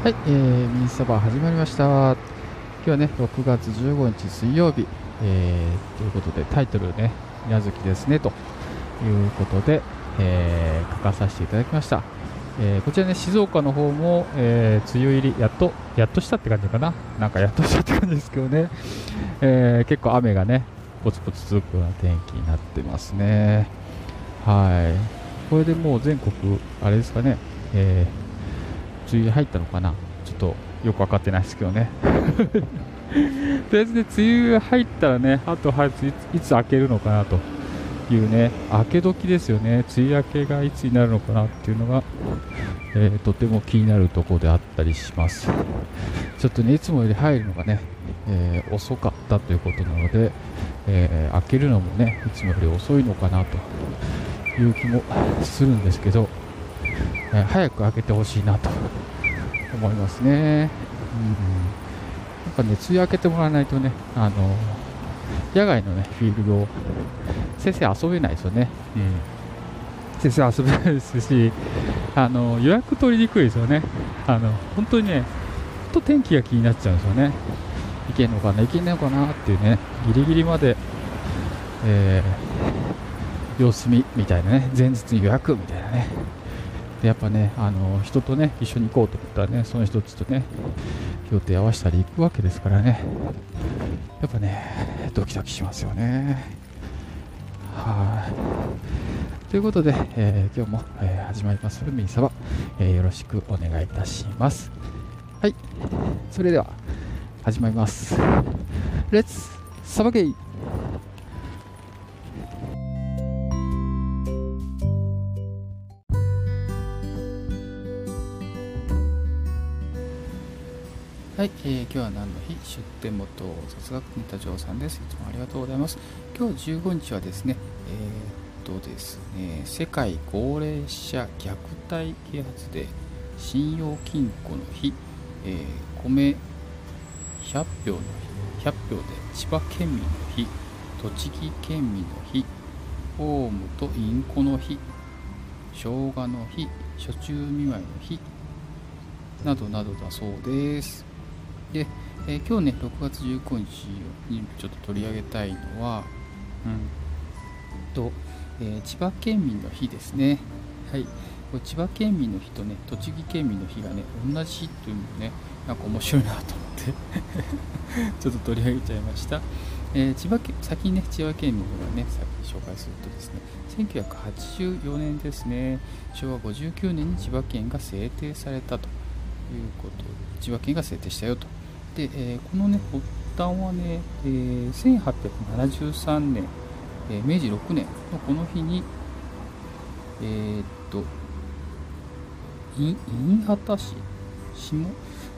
[0.00, 2.12] はい、えー、ミニサバ始まりました。
[2.14, 2.16] 今
[2.84, 4.86] 日はね、6月15日水曜日、
[5.24, 7.10] えー、ということでタイトルね、
[7.48, 8.28] 宮月ですね、と
[9.04, 9.82] いうことで、
[10.20, 12.04] えー、書かさせていただきました。
[12.60, 16.94] えー、こちらね、静岡の方も、えー、梅雨入り、やっと、やっとしたって感じかな。
[17.18, 18.70] なんかやっとしたって感じですけどね、
[19.40, 20.62] えー、結構雨がね、
[21.02, 23.66] ポツポツ続くような天気になってますね。
[24.46, 25.50] はい。
[25.50, 26.32] これでもう全国、
[26.84, 27.36] あれですかね、
[27.74, 28.27] えー
[29.12, 29.94] 梅雨入ったのかな？
[30.24, 30.54] ちょっと
[30.84, 31.88] よく分かってないですけどね。
[33.70, 37.38] とりあえずね梅雨入ったらねあとはいついつ明けるのかなと
[38.12, 39.84] いうね明け時ですよね。
[39.96, 42.02] 梅雨明けがいつになるのかなっていうのが、
[42.94, 45.48] えー、とても気になるところであったりします。
[46.38, 47.80] ちょっとねいつもより入るのがね、
[48.28, 50.30] えー、遅かったということなので、
[50.86, 53.56] えー、開けるのもねいつもより遅いのかなと
[54.60, 55.02] いう気も
[55.42, 56.28] するんですけど。
[57.32, 58.70] え早く開けてほしいなと
[59.74, 60.30] 思いますね。
[60.30, 60.68] うん、や
[62.52, 64.56] っぱね、梅雨明けてもらわないとね、あの
[65.54, 66.68] 野外のね、フィールドを
[67.58, 68.68] 先生遊べないですよね。
[68.96, 68.98] う
[70.18, 71.52] ん、先生遊べないですし、
[72.14, 73.82] あの予約取りにくいですよね。
[74.26, 75.24] あの本当にね、
[75.92, 77.32] と天気が気になっちゃうんですよね。
[78.10, 80.76] いけんのかな、いけんのかなっていうね、ギリギリまで、
[81.84, 86.08] えー、様子見みたいなね、前日に予約みたいなね、
[87.02, 90.42] でやっぱねあの人とね一緒に行こうと思ったらねその人たちとね
[91.32, 93.00] 予定合わせたり行くわけですからね。
[94.20, 96.44] やっぱねドキドキしますよね。
[97.76, 99.50] はい。
[99.50, 101.84] ということで、えー、今日も、えー、始まります。
[101.84, 102.30] ミニサバ、
[102.80, 104.70] えー、よろしくお願いいたします。
[105.40, 105.54] はい。
[106.30, 106.66] それでは
[107.42, 108.16] 始まります。
[109.10, 109.40] レッツ
[109.84, 110.47] サバゲイ
[121.38, 122.56] はい、えー、今日は何の日？
[122.68, 123.28] 出店元
[123.68, 124.96] 雑学ネタ嬢さんです。
[124.96, 125.96] いつもありがとうございます。
[126.36, 127.54] 今日15日はですね、
[128.66, 131.54] えー、っとですね、世界高齢者虐
[131.88, 132.86] 待啓発で
[133.38, 134.92] 信用金庫の日、
[135.46, 136.34] えー、米
[137.44, 137.98] 100票の
[138.58, 140.04] 日、100票で千葉県民の
[140.34, 140.44] 日、
[141.00, 142.44] 栃木県民の日、
[143.16, 144.76] ホームとインコの日、
[145.72, 145.82] 生
[146.12, 146.66] 姜の日、
[146.98, 148.18] 初中見舞いの日、
[149.44, 151.06] などなどだそうです。
[151.72, 151.86] で、
[152.26, 153.86] えー、今日ね、6月19日
[154.30, 156.04] にちょっと取り上げたいのは、
[156.66, 157.08] うん
[157.94, 158.12] と、
[158.60, 160.38] えー、千葉県民の日ですね。
[160.90, 161.04] はい。
[161.04, 161.10] こ
[161.54, 164.02] れ千葉県民の日とね、栃木県民の日がね、
[164.32, 165.32] 同じ日というのもね、
[165.66, 166.92] なんか面白いなと思って
[168.20, 169.40] ちょっと取り上げちゃいました。
[169.94, 173.40] えー、千葉県、先にね、千葉県民のがね、さっき紹介するとですね、
[173.78, 175.78] 1984年ですね、
[176.14, 178.88] 昭和59年に千葉県が制定されたと
[179.54, 180.10] いうことで、
[180.40, 181.46] 千葉県が制定したよと。
[181.96, 183.02] で、えー、このね発
[183.36, 186.44] 端はね、えー、1873年、
[187.10, 188.82] えー、明治6年のこの日に
[190.20, 191.04] えー、っと
[192.76, 193.94] 新潟市
[194.56, 194.76] 下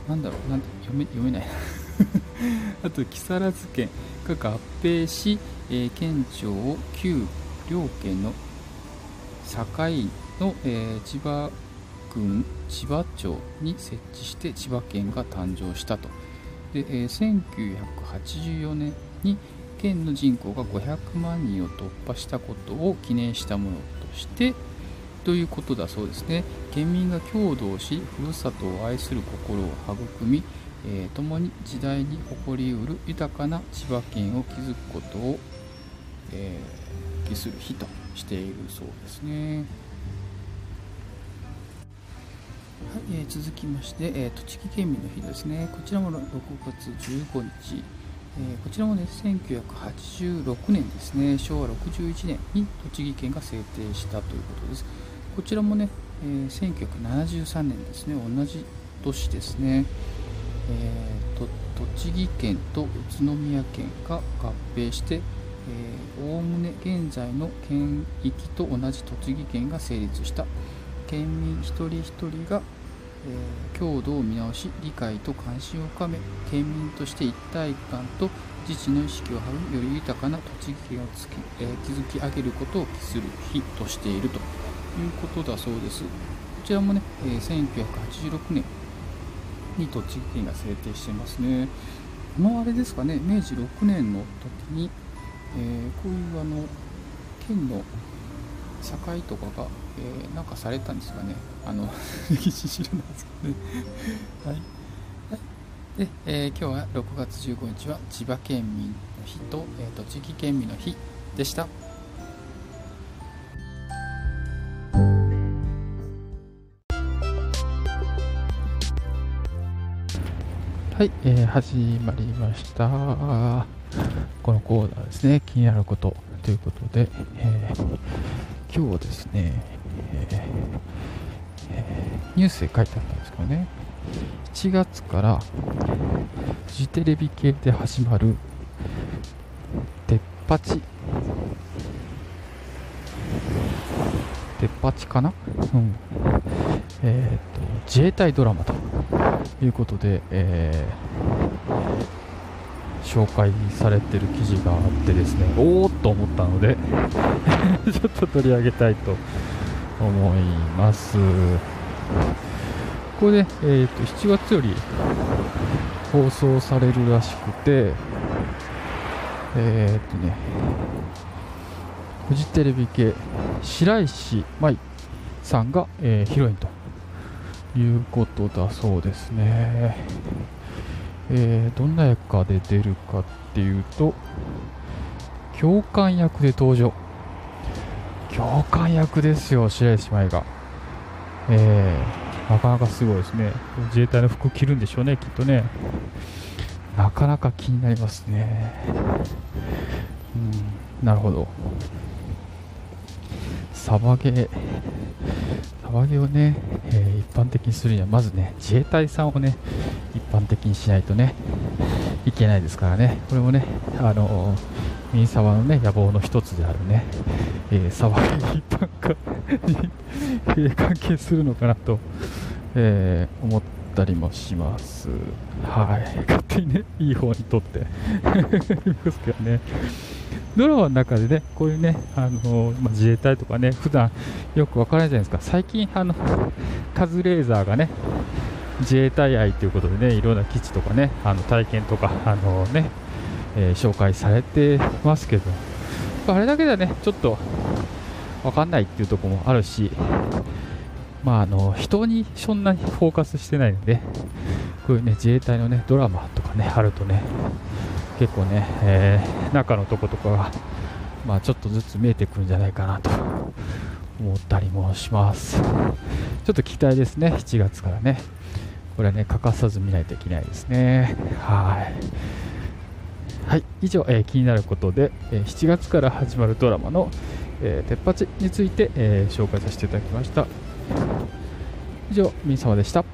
[0.09, 1.47] なんだろうなん読め読めない。
[2.82, 3.91] あと木更津県
[4.27, 5.38] が合併し、
[5.71, 7.27] えー、県庁を旧
[7.71, 8.32] 両県の
[9.50, 9.66] 境
[10.41, 11.50] の、えー、千葉
[12.15, 16.09] 郡千葉町に設置して千葉県が誕生したと
[16.72, 17.43] で、えー、
[18.04, 19.37] 1984年に
[19.81, 24.54] 県の人口が500万人を突破したことを記念したものとして
[25.25, 30.42] ということだそうですね県民が共同しふるさとを愛する心を育み、
[30.87, 35.38] えー、共に時代に誇りうる豊かな千葉県を築くことを、
[36.32, 39.65] えー、期する日としているそうですね。
[42.91, 45.69] はい、えー、続きまして、えー、栃木県民の日ですね。
[45.73, 46.21] こちらも6
[46.67, 47.84] 月15日。
[48.37, 54.84] えー、こちらもね、1986年ですね、昭和61年に栃木県が制定したということです。
[55.37, 55.89] こちらもね、
[56.25, 58.65] え、1973年ですね、同じ
[59.04, 59.84] 年ですね、
[60.69, 61.47] えーと、
[61.95, 62.89] 栃木県と宇
[63.21, 65.21] 都宮県が合併して
[66.21, 70.45] おおむね現在の県域と同じ栃木県が成立した
[71.07, 72.63] 県民一人一人が
[73.27, 76.19] え、強度を見直し理解と関心を深め
[76.51, 78.31] 県民として一体感と
[78.69, 83.22] 自治の意識を育みより豊かな栃木県をつき、えー、築き上げることを期する
[83.53, 86.03] 日としているということだそうです。
[86.03, 86.09] こ
[86.65, 88.65] ちらもね、えー、1986年
[89.77, 91.69] に栃木県が制定してますね。
[92.37, 94.21] このあれですかね明治6年の
[94.71, 94.91] 時に、
[95.59, 96.65] え、こういうあの
[97.47, 97.83] 県の
[98.83, 99.66] 堺とかが、
[99.99, 101.34] え、なんかされたんですかね。
[101.66, 101.89] あの
[102.30, 103.60] 歴史知らないですけどね。
[104.45, 104.80] はい。
[105.98, 110.97] で、えー、今日は6月15日は千葉県民の日と、えー、栃木県民の日
[111.36, 111.66] でした。
[121.01, 122.86] はい、えー、始まりました。
[124.42, 127.09] このコーナーですね、気になることということで、
[127.39, 127.84] えー、
[128.74, 129.53] 今日はですね、
[130.13, 130.70] えー、
[132.41, 133.66] ニュースで書いてあったんですけどね、
[134.54, 138.34] 7月からフジテレビ系で始まる、
[140.07, 140.81] てっぱち、
[144.59, 145.34] てっぱちかな？
[145.75, 145.95] うん。
[147.03, 148.72] えっ、と、自衛隊ドラマと
[149.63, 156.78] いうことで、えー、紹介されてる記事があってですね、おおっと思ったので
[157.92, 159.15] ちょっと取り上げたいと
[160.01, 160.39] 思い
[160.78, 161.19] ます。
[163.18, 164.74] これで、えーと、7月より
[166.12, 167.92] 放送されるらしくて、
[169.57, 170.34] えっ、とね、
[172.28, 173.12] フジテレビ系
[173.62, 174.78] 白石舞
[175.42, 176.68] さんが、えー、ヒロインと
[177.77, 179.97] いうことだそうですね。
[181.33, 183.24] えー、どんな役かで出るかっ
[183.54, 184.15] ていうと、
[185.56, 186.92] 教官役で登場。
[188.30, 190.59] 教官役ですよ、白石麻衣が。
[191.51, 193.53] えー、なかなかすごいですね。
[193.89, 195.65] 自衛隊の服着るんでしょうね、きっとね。
[196.97, 198.73] なかなか気になりますね。
[201.03, 201.49] うん、なるほど。
[203.73, 204.49] サバゲー、
[205.83, 206.57] サバゲーをね、
[206.93, 209.57] えー、一般的にするには、まずね、自衛隊さんをね、
[210.15, 211.35] 一般的にしないとね、
[212.27, 213.65] いけないですからね、これもね、
[213.99, 214.55] あの、
[215.13, 217.05] ミニサバのね、野望の一つであるね、
[217.73, 219.17] えー、サバゲー一般化
[220.57, 221.99] に関係するのかなと、
[222.75, 223.63] えー、思っ
[223.95, 225.09] たりもします。
[225.65, 226.17] はい。
[226.27, 227.83] 勝手にね、いい方にとってい
[229.05, 229.61] ますけどね。
[230.57, 234.11] ドラマの中でね、こういうね、あのまあ、自衛隊とかね、普段
[234.55, 235.39] よくわからないじゃないですか。
[235.41, 236.15] 最近、あの、
[236.95, 237.89] カズレーザーがね、
[238.81, 242.87] 自衛隊愛ということでね、いろんな基地とかね、あの体験とか、あのね、
[243.57, 245.43] えー、紹介されてますけど、
[246.27, 247.39] あれだけではね、ちょっと
[248.45, 249.91] わかんないっていうところもあるし、
[251.25, 254.01] まあ、あの人にそんなにフォーカスしてないので、
[254.87, 257.23] こういうね自衛隊のねドラマとかねあるとね、
[258.19, 260.50] 結構ね、えー、中のとことかが、
[261.26, 263.11] まあ、ちょっとずつ見えてくるんじゃないかなと
[264.21, 265.61] 思ったりもします。
[265.61, 265.62] ちょ
[266.52, 268.21] っと期待ですね、7月からね。
[268.97, 271.16] これはね、欠かさず見ないといけないですね。
[271.40, 271.95] はい。
[273.49, 277.11] はい、以上、えー、気になることで、えー、7月から始まるドラマの、
[277.62, 280.47] えー、鉄八について、えー、紹介させていただきました。
[282.11, 283.04] 以上、みんさまでした。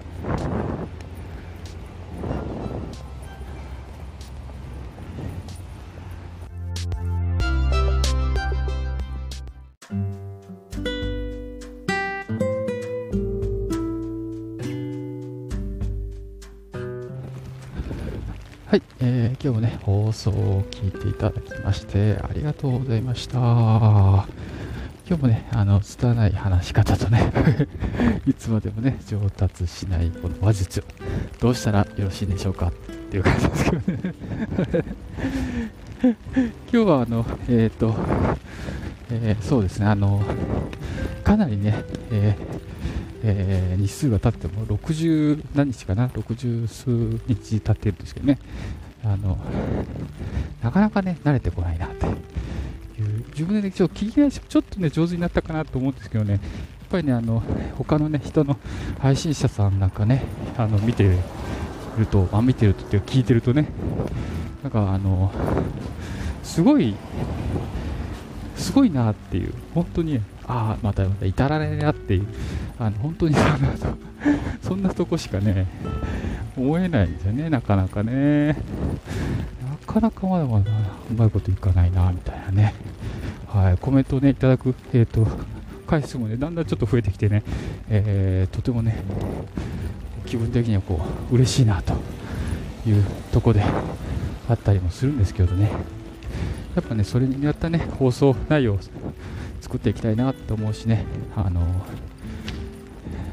[18.76, 23.38] はい、えー、今日もね、放送を聞いていただきまして、ありがとうございました。
[23.38, 24.26] 今
[25.06, 27.32] 日もね、あの、拙い話し方とね
[28.28, 30.83] いつまでもね、上達しないこの話術を、
[31.40, 32.66] どうしたらよろしいでしょうか？
[32.66, 32.73] っ
[33.09, 34.14] ていう感じですけどね
[36.71, 37.97] 今日はあの、えっ、ー、と、
[39.11, 40.23] えー、そうですね、あの、
[41.25, 42.75] かなりね、えー
[43.23, 46.90] えー、日数が経っても60何日かな、60数
[47.26, 48.38] 日経ってるんですけどね、
[49.04, 49.38] あの
[50.62, 52.06] なかなかね、慣れてこないなって。
[52.06, 56.40] いう、自分で、ね、ちょっと聞き返しちょっとね、上手になったかなと思うんですけどね、やっ
[56.90, 57.42] ぱりね、あの
[57.76, 58.56] 他のね、人の
[58.99, 60.23] 配信者さんなんかね、
[60.56, 61.04] あの見て
[61.99, 63.68] ると、あ見てるとって聞いてるとね、
[64.62, 65.32] なんかあの、
[66.42, 66.94] すごい、
[68.56, 72.26] すごいなっていう、本当に、ああ、またまた至らねえなっていう、
[72.79, 73.87] あの本当にそんなと
[74.62, 75.67] そんなとこしかね、
[76.57, 78.49] 思えないんですよね、なかなかね。
[78.49, 78.55] な
[79.87, 80.71] かなかまだまだ
[81.11, 82.75] うまいこといかないな、みたいなね。
[83.49, 85.26] はい、コメントをね、いただく、えっ、ー、と、
[85.87, 87.43] 回数もね、だんだんちょっと増えてきてね、
[87.88, 89.03] えー、とてもね、
[90.26, 91.00] 気分的にはこ
[91.31, 91.95] う、嬉しいなと
[92.87, 93.62] いうとこで
[94.49, 95.71] あったりもするんですけどね。
[96.75, 98.79] やっぱね、それによったね、放送内容
[99.66, 101.04] 作っていきたいなと思うしね、
[101.35, 101.61] あの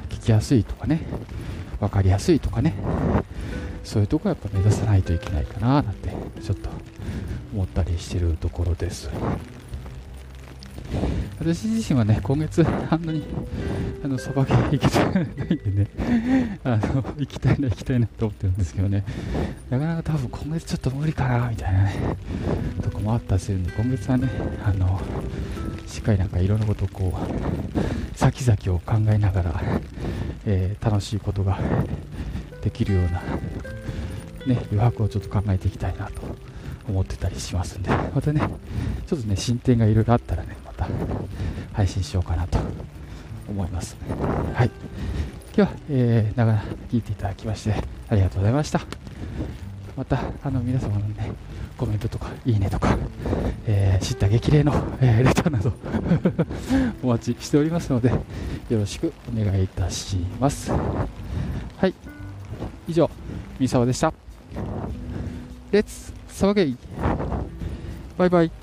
[0.09, 1.05] 聞きやすいとかね、
[1.79, 2.73] 分かりやすいとかね、
[3.83, 6.09] そういうとこやっぱ目指さないといけないかななんて、
[6.41, 6.71] ちょっと
[7.53, 9.11] 思ったりしてるところです。
[11.37, 13.23] 私自身はね、今月、あんなに、
[14.03, 15.87] あの、さばけ行けてないんでね、
[16.65, 19.03] あの、行きたいな、行きたいなと思ってるんですけどね、
[19.69, 21.95] なかなか多分今月ちょっと無理かな、みたいなね、
[22.81, 24.29] とこもあったりするんで、今月はね、
[24.65, 24.99] あの、
[25.93, 29.62] しっかりなんかいろんなことをこう、先々を考えながら、
[30.43, 31.59] えー、楽しいことが
[32.63, 33.21] できるような、
[34.47, 36.23] ね、余白をちょっと考えていきたいなと
[36.89, 38.41] 思ってたりしますんで、またね、
[39.05, 40.88] ちょっとね、進展がいろいろあったらね、また
[41.73, 42.57] 配信しようかなと
[43.47, 43.95] 思います。
[44.55, 44.71] はい。
[45.55, 47.75] 今日は、えー、長々聞いていただきまして、
[48.09, 48.81] ありがとうございました。
[49.95, 51.31] また、あの、皆様のね、
[51.77, 52.97] コメントとか、いいねとか、
[53.67, 55.73] えー、知った激励の、えー、レターなど
[57.03, 58.17] お待ちしておりますので、よ
[58.71, 60.71] ろしくお願いいたします。
[60.71, 61.93] はい。
[62.88, 63.09] 以上、
[63.59, 64.13] 三沢でした。
[65.71, 66.77] レッツ、サバゲイ
[68.17, 68.62] バイバイ。